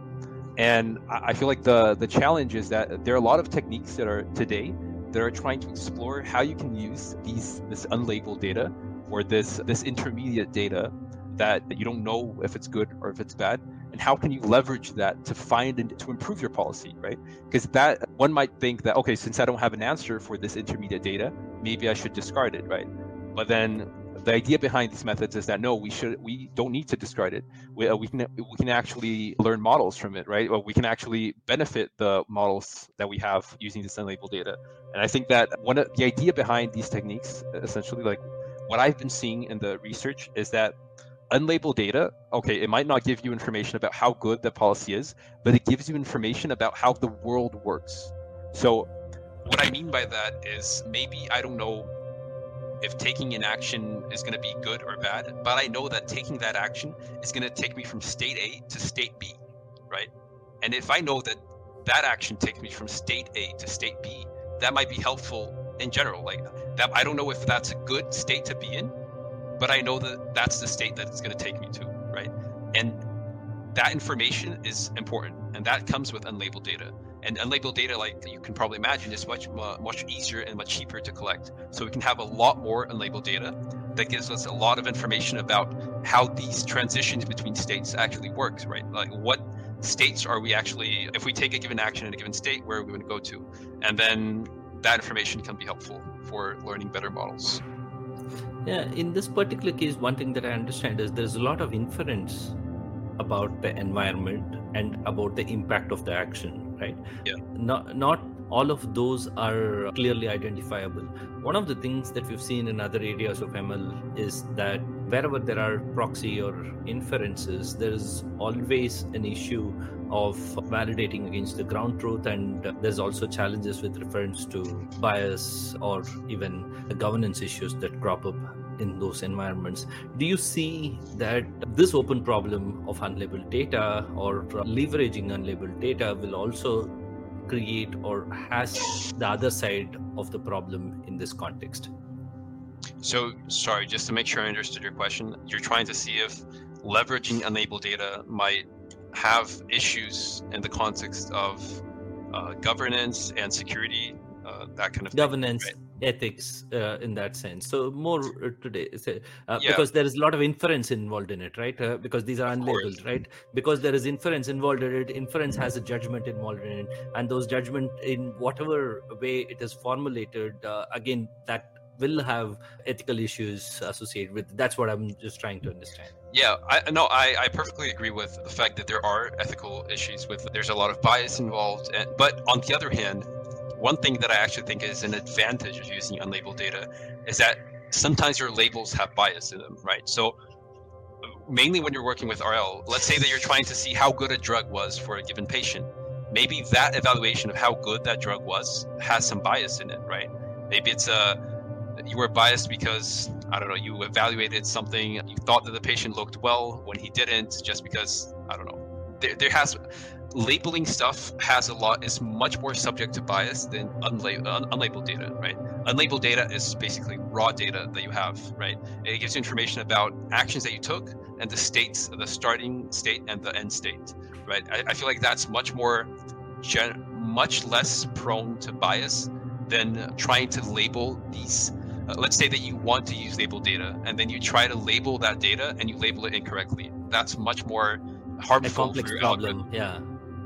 And 0.58 1.00
i 1.10 1.34
feel 1.34 1.48
like 1.48 1.64
the 1.64 1.96
the 1.96 2.08
challenge 2.08 2.56
is 2.56 2.70
that 2.70 3.06
there 3.06 3.14
are 3.14 3.18
a 3.18 3.28
lot 3.32 3.40
of 3.40 3.50
techniques 3.50 3.96
that 3.96 4.08
are 4.08 4.24
today 4.36 4.74
that 5.12 5.22
are 5.22 5.32
trying 5.32 5.60
to 5.62 5.70
explore 5.70 6.22
how 6.22 6.42
you 6.42 6.56
can 6.56 6.76
use 6.76 7.16
these 7.24 7.62
this 7.70 7.86
unlabeled 7.88 8.40
data 8.40 8.72
or 9.10 9.24
this 9.24 9.62
this 9.66 9.84
intermediate 9.84 10.52
data 10.52 10.92
that 11.38 11.64
you 11.78 11.86
don't 11.86 12.04
know 12.04 12.38
if 12.44 12.56
it's 12.56 12.68
good 12.68 12.90
or 13.02 13.10
if 13.10 13.20
it's 13.20 13.34
bad 13.34 13.60
and 13.92 14.00
how 14.00 14.16
can 14.16 14.32
you 14.32 14.40
leverage 14.42 14.92
that 14.94 15.26
to 15.26 15.34
find 15.34 15.80
and 15.80 15.98
to 16.00 16.12
improve 16.12 16.42
your 16.42 16.50
policy 16.50 16.94
right? 16.98 17.20
Because 17.46 17.64
that 17.68 18.10
one 18.18 18.32
might 18.32 18.54
think 18.60 18.84
that 18.84 18.96
okay 18.98 19.16
since 19.16 19.40
i 19.40 19.46
don't 19.46 19.60
have 19.60 19.74
an 19.74 19.82
answer 19.82 20.20
for 20.20 20.38
this 20.38 20.56
intermediate 20.56 21.04
data 21.04 21.32
maybe 21.62 21.90
i 21.90 21.94
should 21.94 22.14
discard 22.14 22.56
it 22.56 22.66
right? 22.68 22.88
But 23.36 23.48
then 23.48 23.90
the 24.24 24.34
idea 24.34 24.60
behind 24.60 24.92
these 24.92 25.06
methods 25.06 25.36
is 25.36 25.46
that 25.48 25.60
no 25.60 25.76
we 25.76 25.90
should 25.90 26.16
we 26.20 26.50
don't 26.56 26.72
need 26.72 26.88
to 26.90 26.98
discard 26.98 27.34
it. 27.34 27.44
We, 27.76 27.88
uh, 27.88 27.96
we 27.96 28.08
can 28.08 28.26
we 28.38 28.56
can 28.58 28.70
actually 28.70 29.36
learn 29.40 29.62
models 29.62 29.98
from 29.98 30.16
it 30.16 30.28
right? 30.28 30.50
We 30.66 30.74
can 30.74 30.86
actually 30.86 31.36
benefit 31.48 31.92
the 31.98 32.24
models 32.28 32.90
that 32.98 33.08
we 33.10 33.18
have 33.20 33.46
using 33.60 33.82
this 33.82 33.96
unlabeled 33.98 34.32
data. 34.32 34.56
And 34.94 35.02
i 35.02 35.08
think 35.08 35.30
that 35.30 35.50
one 35.62 35.78
of 35.78 35.88
the 35.96 36.04
idea 36.04 36.34
behind 36.34 36.74
these 36.74 36.90
techniques 36.90 37.44
essentially 37.54 38.04
like 38.04 38.20
what 38.68 38.80
i've 38.80 38.98
been 38.98 39.10
seeing 39.10 39.44
in 39.44 39.58
the 39.60 39.80
research 39.80 40.30
is 40.36 40.50
that 40.50 40.74
unlabeled 41.32 41.76
data, 41.76 42.12
okay, 42.34 42.62
it 42.62 42.70
might 42.70 42.86
not 42.86 43.04
give 43.04 43.24
you 43.24 43.32
information 43.32 43.78
about 43.78 43.94
how 43.94 44.14
good 44.14 44.42
the 44.42 44.52
policy 44.52 44.94
is, 44.94 45.16
but 45.44 45.56
it 45.56 45.66
gives 45.66 45.88
you 45.90 45.96
information 45.96 46.52
about 46.52 46.78
how 46.78 46.94
the 46.94 47.08
world 47.08 47.56
works. 47.64 48.12
So, 48.54 48.88
what 49.46 49.66
I 49.66 49.70
mean 49.72 49.90
by 49.90 50.06
that 50.06 50.46
is 50.46 50.84
maybe 50.88 51.28
I 51.32 51.42
don't 51.42 51.58
know 51.58 51.88
if 52.82 52.98
taking 52.98 53.34
an 53.36 53.44
action 53.44 54.04
is 54.12 54.24
going 54.24 54.34
to 54.34 54.40
be 54.40 54.54
good 54.62 54.84
or 54.84 54.98
bad, 54.98 55.34
but 55.44 55.64
I 55.64 55.68
know 55.68 55.88
that 55.90 56.08
taking 56.08 56.38
that 56.40 56.56
action 56.56 56.96
is 57.24 57.32
going 57.32 57.44
to 57.44 57.50
take 57.50 57.76
me 57.76 57.84
from 57.84 58.02
state 58.02 58.38
A 58.38 58.62
to 58.70 58.80
state 58.80 59.18
B, 59.20 59.34
right? 59.90 60.10
And 60.64 60.74
if 60.74 60.90
I 60.90 61.00
know 61.00 61.22
that 61.22 61.36
that 61.86 62.04
action 62.06 62.38
takes 62.38 62.62
me 62.62 62.70
from 62.70 62.88
state 62.88 63.30
A 63.36 63.54
to 63.58 63.68
state 63.68 64.02
B, 64.02 64.26
that 64.60 64.74
might 64.74 64.90
be 64.90 64.96
helpful 64.96 65.76
in 65.80 65.92
general. 65.92 66.24
Like 66.24 66.44
that, 66.78 66.92
I 66.94 67.04
don't 67.04 67.16
know 67.16 67.30
if 67.32 67.46
that's 67.46 67.72
a 67.72 67.76
good 67.76 68.14
state 68.14 68.46
to 68.46 68.56
be 68.56 68.68
in, 68.74 68.92
but 69.60 69.72
I 69.72 69.82
know 69.82 70.00
that 70.00 70.34
that's 70.34 70.60
the 70.60 70.68
state 70.68 70.96
that 70.96 71.08
it's 71.08 71.22
going 71.22 71.36
to 71.36 71.44
take 71.44 71.60
me 71.60 71.68
to, 71.74 71.86
right? 72.14 72.32
And 72.76 72.94
that 73.74 73.92
information 73.92 74.60
is 74.64 74.92
important, 74.98 75.36
and 75.56 75.66
that 75.66 75.88
comes 75.88 76.14
with 76.14 76.24
unlabeled 76.24 76.64
data. 76.64 76.92
And 77.24 77.38
unlabeled 77.38 77.76
data, 77.76 77.98
like 77.98 78.24
you 78.28 78.40
can 78.40 78.54
probably 78.54 78.78
imagine, 78.78 79.14
is 79.14 79.28
much 79.28 79.48
much 79.50 80.06
easier 80.08 80.42
and 80.42 80.56
much 80.56 80.70
cheaper 80.70 81.00
to 81.00 81.12
collect. 81.12 81.52
So 81.70 81.86
we 81.86 81.92
can 81.92 82.02
have 82.02 82.20
a 82.20 82.24
lot 82.24 82.60
more 82.60 82.88
unlabeled 82.88 83.24
data 83.24 83.54
that 83.96 84.10
gives 84.10 84.32
us 84.32 84.46
a 84.46 84.52
lot 84.52 84.80
of 84.80 84.88
information 84.88 85.38
about 85.38 85.74
how 86.04 86.28
these 86.28 86.64
transitions 86.64 87.26
between 87.26 87.56
states 87.56 87.94
actually 87.94 88.32
works, 88.32 88.66
right? 88.66 88.90
Like 88.92 89.14
what 89.14 89.40
states 89.82 90.26
are 90.26 90.40
we 90.40 90.54
actually, 90.54 91.10
if 91.14 91.26
we 91.26 91.34
take 91.34 91.54
a 91.54 91.60
given 91.60 91.80
action 91.80 92.08
in 92.08 92.14
a 92.14 92.18
given 92.18 92.34
state, 92.34 92.66
where 92.66 92.80
are 92.80 92.84
we 92.84 92.90
going 92.90 93.02
to 93.02 93.08
go 93.08 93.20
to? 93.20 93.46
And 93.82 93.98
then 93.98 94.48
that 94.82 94.96
information 94.96 95.42
can 95.42 95.56
be 95.56 95.66
helpful 95.66 96.02
for 96.24 96.58
learning 96.64 96.90
better 96.90 97.10
models. 97.10 97.62
Yeah, 98.66 98.84
in 98.94 99.14
this 99.14 99.28
particular 99.28 99.76
case, 99.76 99.96
one 99.96 100.16
thing 100.16 100.34
that 100.34 100.46
I 100.46 100.52
understand 100.52 101.00
is 101.00 101.12
there's 101.12 101.36
a 101.36 101.42
lot 101.42 101.62
of 101.62 101.74
inference 101.74 102.54
about 103.20 103.62
the 103.62 103.76
environment 103.76 104.56
and 104.74 104.98
about 105.06 105.36
the 105.36 105.46
impact 105.48 105.92
of 105.92 106.06
the 106.06 106.14
action, 106.14 106.71
right? 106.82 106.98
Yeah. 107.26 107.36
Not 107.54 107.96
not 107.96 108.22
all 108.50 108.70
of 108.70 108.94
those 108.94 109.30
are 109.38 109.92
clearly 109.96 110.28
identifiable. 110.28 111.04
One 111.50 111.56
of 111.56 111.68
the 111.68 111.76
things 111.76 112.12
that 112.12 112.28
we've 112.28 112.42
seen 112.42 112.68
in 112.68 112.82
other 112.82 113.00
areas 113.00 113.42
of 113.42 113.52
ML 113.52 114.20
is 114.20 114.44
that 114.56 114.80
wherever 115.08 115.40
there 115.40 115.58
are 115.58 115.80
proxy 115.80 116.42
or 116.42 116.54
inferences, 116.86 117.76
there 117.78 117.94
is 117.94 118.26
always 118.40 119.04
an 119.14 119.24
issue 119.24 119.74
of 120.12 120.36
validating 120.76 121.28
against 121.28 121.56
the 121.56 121.64
ground 121.64 122.00
truth, 122.02 122.26
and 122.26 122.62
there's 122.82 123.00
also 123.00 123.26
challenges 123.26 123.82
with 123.82 123.98
reference 123.98 124.46
to 124.48 124.64
bias 125.00 125.76
or 125.80 126.04
even 126.28 126.86
the 126.90 126.96
governance 126.96 127.42
issues 127.42 127.74
that 127.76 128.00
crop 128.02 128.26
up 128.26 128.36
in 128.82 129.00
those 129.00 129.24
environments. 129.24 129.86
Do 130.18 130.26
you 130.26 130.38
see 130.38 131.00
that 131.16 131.46
this 131.76 131.94
open 131.94 132.24
problem 132.24 132.88
of 132.88 133.00
unlabeled 133.00 133.50
data 133.50 134.06
or 134.16 134.44
leveraging 134.44 135.30
unlabeled 135.30 135.80
data 135.80 136.16
will 136.16 136.36
also 136.36 136.90
create 137.48 137.94
or 138.04 138.28
has 138.50 139.14
the 139.18 139.28
other 139.28 139.50
side 139.50 139.98
of 140.18 140.32
the 140.32 140.40
problem 140.40 141.04
in 141.08 141.18
this 141.18 141.34
context? 141.34 141.90
So, 143.02 143.34
sorry, 143.48 143.86
just 143.86 144.08
to 144.08 144.14
make 144.14 144.28
sure 144.28 144.44
I 144.44 144.48
understood 144.48 144.84
your 144.84 144.92
question, 144.92 145.36
you're 145.48 145.60
trying 145.60 145.86
to 145.86 145.94
see 145.94 146.14
if 146.14 146.42
leveraging 146.84 147.42
unlabeled 147.42 147.82
data 147.82 148.24
might 148.28 148.66
have 149.14 149.52
issues 149.70 150.44
in 150.52 150.62
the 150.62 150.70
context 150.70 151.32
of 151.32 151.84
uh, 152.34 152.54
governance 152.54 153.34
and 153.38 153.54
security, 153.54 154.16
uh, 154.46 154.66
that 154.76 154.94
kind 154.94 155.06
of 155.06 155.16
governance, 155.16 155.66
thing, 155.66 155.76
right? 155.76 155.91
Ethics, 156.02 156.66
uh, 156.74 156.98
in 157.00 157.14
that 157.16 157.36
sense. 157.36 157.68
So 157.68 157.92
more 157.92 158.20
uh, 158.20 158.50
today, 158.62 158.90
uh, 159.48 159.60
yeah. 159.62 159.70
because 159.70 159.92
there 159.92 160.06
is 160.06 160.16
a 160.16 160.20
lot 160.20 160.34
of 160.34 160.42
inference 160.42 160.92
involved 160.92 161.32
in 161.32 161.42
it, 161.42 161.58
right? 161.58 161.80
Uh, 161.80 161.98
because 161.98 162.24
these 162.24 162.40
are 162.40 162.56
unlabeled, 162.56 163.06
right? 163.06 163.28
Because 163.54 163.82
there 163.82 163.96
is 163.96 164.06
inference 164.06 164.48
involved 164.48 164.84
in 164.84 164.96
it. 164.96 165.10
Inference 165.10 165.56
has 165.56 165.78
a 165.78 165.82
judgment 165.82 166.28
involved 166.28 166.64
in 166.64 166.72
it, 166.72 166.88
and 167.16 167.30
those 167.30 167.48
judgment 167.48 167.92
in 168.04 168.34
whatever 168.38 169.04
way 169.22 169.40
it 169.50 169.62
is 169.62 169.74
formulated, 169.74 170.56
again, 170.94 171.28
that 171.46 171.72
will 172.02 172.22
have 172.24 172.58
ethical 172.86 173.20
issues 173.20 173.82
associated 173.82 174.34
with. 174.34 174.58
That's 174.58 174.78
what 174.78 174.90
I'm 174.90 175.16
just 175.22 175.40
trying 175.40 175.62
to 175.62 175.70
understand. 175.70 176.10
Yeah, 176.34 176.56
I 176.70 176.90
no, 176.92 177.06
I, 177.06 177.36
I 177.40 177.48
perfectly 177.48 177.92
agree 177.92 178.10
with 178.10 178.38
the 178.44 178.50
fact 178.50 178.78
that 178.78 178.88
there 178.88 179.06
are 179.06 179.32
ethical 179.40 179.86
issues 179.90 180.28
with 180.28 180.48
there's 180.54 180.70
a 180.70 180.74
lot 180.74 180.90
of 180.90 181.02
bias 181.02 181.40
involved, 181.40 181.94
and, 181.94 182.10
but 182.18 182.42
on 182.48 182.62
the 182.62 182.74
other 182.74 182.90
hand, 182.90 183.26
one 183.82 183.98
thing 183.98 184.14
that 184.16 184.32
I 184.32 184.36
actually 184.36 184.64
think 184.64 184.84
is 184.84 185.04
an 185.04 185.14
advantage 185.14 185.80
of 185.80 185.92
using 185.92 186.20
unlabeled 186.20 186.58
data 186.58 186.88
is 187.28 187.38
that 187.38 187.58
sometimes 187.90 188.40
your 188.40 188.52
labels 188.52 188.94
have 188.94 189.14
bias 189.16 189.52
in 189.52 189.60
them, 189.60 189.78
right? 189.84 190.08
So 190.08 190.36
mainly 191.50 191.80
when 191.80 191.92
you're 191.94 192.04
working 192.04 192.28
with 192.28 192.42
RL, 192.42 192.84
let's 192.88 193.06
say 193.06 193.18
that 193.18 193.28
you're 193.30 193.40
trying 193.40 193.66
to 193.66 193.76
see 193.76 193.94
how 193.94 194.12
good 194.12 194.32
a 194.32 194.38
drug 194.38 194.70
was 194.70 194.98
for 194.98 195.18
a 195.18 195.24
given 195.24 195.46
patient. 195.46 195.86
Maybe 196.32 196.64
that 196.72 196.96
evaluation 196.96 197.50
of 197.50 197.58
how 197.58 197.74
good 197.74 198.04
that 198.06 198.22
drug 198.22 198.44
was 198.46 198.86
has 199.02 199.28
some 199.28 199.40
bias 199.40 199.80
in 199.80 199.90
it, 199.90 200.00
right? 200.06 200.30
Maybe 200.70 200.92
it's 200.92 201.08
a 201.08 201.48
you 202.06 202.18
were 202.18 202.28
biased 202.28 202.70
because 202.70 203.30
I 203.52 203.60
don't 203.60 203.68
know, 203.68 203.76
you 203.76 204.02
evaluated 204.04 204.66
something, 204.66 205.16
you 205.16 205.36
thought 205.46 205.66
that 205.66 205.74
the 205.74 205.82
patient 205.82 206.16
looked 206.16 206.38
well 206.38 206.82
when 206.86 206.98
he 206.98 207.10
didn't, 207.10 207.62
just 207.64 207.84
because 207.84 208.34
I 208.50 208.56
don't 208.56 208.66
know. 208.66 209.18
There, 209.20 209.36
there 209.36 209.50
has 209.50 209.78
labeling 210.34 210.86
stuff 210.86 211.34
has 211.40 211.70
a 211.70 211.74
lot 211.74 212.04
is 212.04 212.22
much 212.22 212.60
more 212.60 212.74
subject 212.74 213.14
to 213.16 213.22
bias 213.22 213.66
than 213.66 213.88
unlabeled, 214.02 214.48
un, 214.48 214.64
unlabeled 214.66 215.06
data, 215.06 215.32
right? 215.34 215.58
Unlabeled 215.86 216.22
data 216.22 216.48
is 216.52 216.76
basically 216.76 217.18
raw 217.18 217.52
data 217.52 217.90
that 217.94 218.04
you 218.04 218.10
have, 218.12 218.40
right? 218.58 218.78
It 219.04 219.20
gives 219.20 219.36
you 219.36 219.40
information 219.40 219.82
about 219.82 220.14
actions 220.32 220.64
that 220.64 220.74
you 220.74 220.80
took 220.80 221.12
and 221.40 221.50
the 221.50 221.58
states, 221.58 222.10
the 222.18 222.28
starting 222.28 222.92
state 222.92 223.24
and 223.28 223.42
the 223.42 223.56
end 223.56 223.72
state, 223.72 224.14
right? 224.46 224.64
I, 224.72 224.84
I 224.88 224.94
feel 224.94 225.08
like 225.08 225.22
that's 225.22 225.50
much 225.50 225.74
more, 225.74 226.08
gen, 226.62 227.04
much 227.10 227.66
less 227.66 228.08
prone 228.16 228.58
to 228.60 228.72
bias 228.72 229.30
than 229.68 230.16
trying 230.18 230.50
to 230.50 230.64
label 230.70 231.22
these 231.32 231.72
uh, 232.10 232.16
let's 232.18 232.36
say 232.36 232.48
that 232.48 232.60
you 232.60 232.76
want 232.76 233.06
to 233.06 233.16
use 233.16 233.38
labeled 233.38 233.64
data 233.64 233.96
and 234.06 234.18
then 234.18 234.28
you 234.28 234.40
try 234.40 234.68
to 234.68 234.76
label 234.76 235.18
that 235.20 235.40
data 235.40 235.76
and 235.80 235.90
you 235.90 235.96
label 235.98 236.26
it 236.26 236.34
incorrectly 236.34 236.92
that's 237.10 237.38
much 237.38 237.64
more 237.66 238.02
harmful 238.42 238.70
a 238.70 238.88
complex 238.88 239.10
for 239.10 239.16
your 239.16 239.22
problem 239.22 239.60
algorithm. 239.60 239.74
yeah 239.74 240.00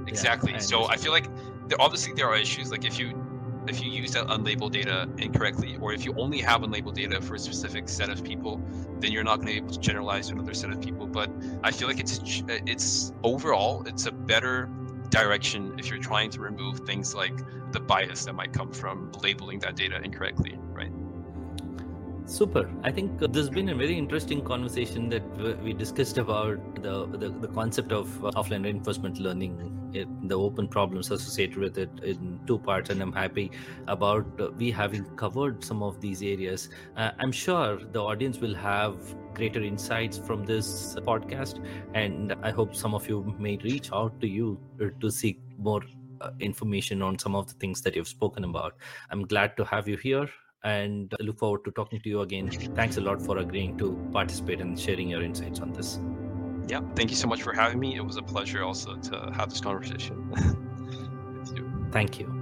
exactly 0.08 0.52
yeah, 0.52 0.58
I 0.58 0.62
so 0.62 0.90
i 0.90 0.98
feel 0.98 1.12
like 1.12 1.28
there, 1.68 1.82
obviously 1.82 2.14
there 2.14 2.28
are 2.28 2.38
issues 2.38 2.72
like 2.72 2.86
if 2.86 3.00
you 3.00 3.22
if 3.68 3.84
you 3.84 3.90
use 3.90 4.12
that 4.12 4.28
unlabeled 4.28 4.72
data 4.72 5.10
incorrectly 5.18 5.78
or 5.82 5.92
if 5.94 6.06
you 6.06 6.14
only 6.18 6.40
have 6.40 6.62
unlabeled 6.62 6.94
data 6.94 7.22
for 7.22 7.36
a 7.36 7.40
specific 7.40 7.90
set 7.90 8.10
of 8.10 8.24
people 8.24 8.62
then 9.00 9.12
you're 9.12 9.24
not 9.24 9.38
going 9.38 9.48
to 9.48 9.54
be 9.54 9.58
able 9.58 9.74
to 9.74 9.80
generalize 9.80 10.28
to 10.28 10.34
another 10.34 10.54
set 10.54 10.70
of 10.70 10.80
people 10.82 11.08
but 11.08 11.30
i 11.64 11.72
feel 11.72 11.88
like 11.88 12.00
it's 12.00 12.20
uh, 12.50 12.58
it's 12.66 13.12
overall 13.24 13.84
it's 13.88 14.06
a 14.06 14.12
better 14.12 14.70
direction 15.10 15.74
if 15.78 15.90
you're 15.90 16.00
trying 16.00 16.30
to 16.30 16.42
remove 16.42 16.80
things 16.80 17.16
like 17.16 17.34
the 17.72 17.80
bias 17.80 18.26
that 18.26 18.34
might 18.34 18.54
come 18.54 18.72
from 18.72 19.12
labeling 19.24 19.60
that 19.60 19.76
data 19.76 20.00
incorrectly 20.04 20.58
right 20.74 20.92
Super. 22.28 22.68
I 22.84 22.92
think 22.92 23.22
uh, 23.22 23.28
has 23.36 23.52
been 23.52 23.70
a 23.70 23.76
very 23.76 23.96
interesting 23.96 24.44
conversation 24.44 25.10
that 25.10 25.62
we 25.62 25.74
discussed 25.74 26.18
about 26.18 26.58
the, 26.82 27.06
the, 27.06 27.30
the 27.30 27.48
concept 27.50 27.92
of 27.92 28.26
uh, 28.26 28.32
offline 28.32 28.64
reinforcement 28.64 29.20
learning, 29.20 29.92
it, 29.94 30.08
the 30.28 30.36
open 30.36 30.68
problems 30.68 31.12
associated 31.12 31.58
with 31.58 31.78
it 31.78 31.90
in 32.02 32.40
two 32.48 32.58
parts. 32.58 32.90
And 32.90 33.00
I'm 33.00 33.14
happy 33.14 33.52
about 33.88 34.26
uh, 34.42 34.50
we 34.58 34.72
having 34.72 35.06
covered 35.18 35.64
some 35.64 35.84
of 35.84 36.02
these 36.02 36.24
areas. 36.24 36.70
Uh, 36.98 37.12
I'm 37.20 37.32
sure 37.32 37.78
the 37.78 38.02
audience 38.02 38.40
will 38.40 38.56
have 38.56 38.98
greater 39.36 39.62
insights 39.62 40.18
from 40.18 40.46
this 40.46 40.96
podcast. 41.02 41.64
And 41.94 42.34
I 42.42 42.50
hope 42.50 42.76
some 42.76 42.96
of 42.96 43.08
you 43.08 43.36
may 43.38 43.58
reach 43.58 43.92
out 43.94 44.20
to 44.22 44.28
you 44.28 44.60
to 45.00 45.12
seek 45.12 45.40
more 45.60 45.84
uh, 46.22 46.32
information 46.40 47.04
on 47.04 47.20
some 47.20 47.36
of 47.36 47.48
the 47.48 47.54
things 47.54 47.82
that 47.82 47.96
you've 47.96 48.08
spoken 48.08 48.46
about. 48.46 48.78
I'm 49.12 49.28
glad 49.28 49.56
to 49.58 49.66
have 49.66 49.88
you 49.88 49.98
here 49.98 50.28
and 50.66 51.14
I 51.20 51.24
look 51.24 51.38
forward 51.38 51.64
to 51.66 51.72
talking 51.72 52.02
to 52.02 52.10
you 52.10 52.22
again. 52.22 52.50
Thanks 52.50 52.98
a 52.98 53.02
lot 53.02 53.22
for 53.22 53.38
agreeing 53.38 53.78
to 53.78 53.96
participate 54.12 54.60
and 54.60 54.78
sharing 54.78 55.10
your 55.10 55.22
insights 55.22 55.60
on 55.60 55.72
this. 55.72 56.00
Yeah, 56.68 56.82
thank 56.96 57.12
you 57.12 57.16
so 57.16 57.28
much 57.28 57.44
for 57.44 57.54
having 57.54 57.80
me. 57.80 57.96
It 57.96 58.02
was 58.02 58.18
a 58.18 58.24
pleasure 58.24 58.64
also 58.64 58.96
to 58.96 59.32
have 59.36 59.50
this 59.52 59.62
conversation 59.62 60.32
Thank 61.92 62.20
you. 62.20 62.35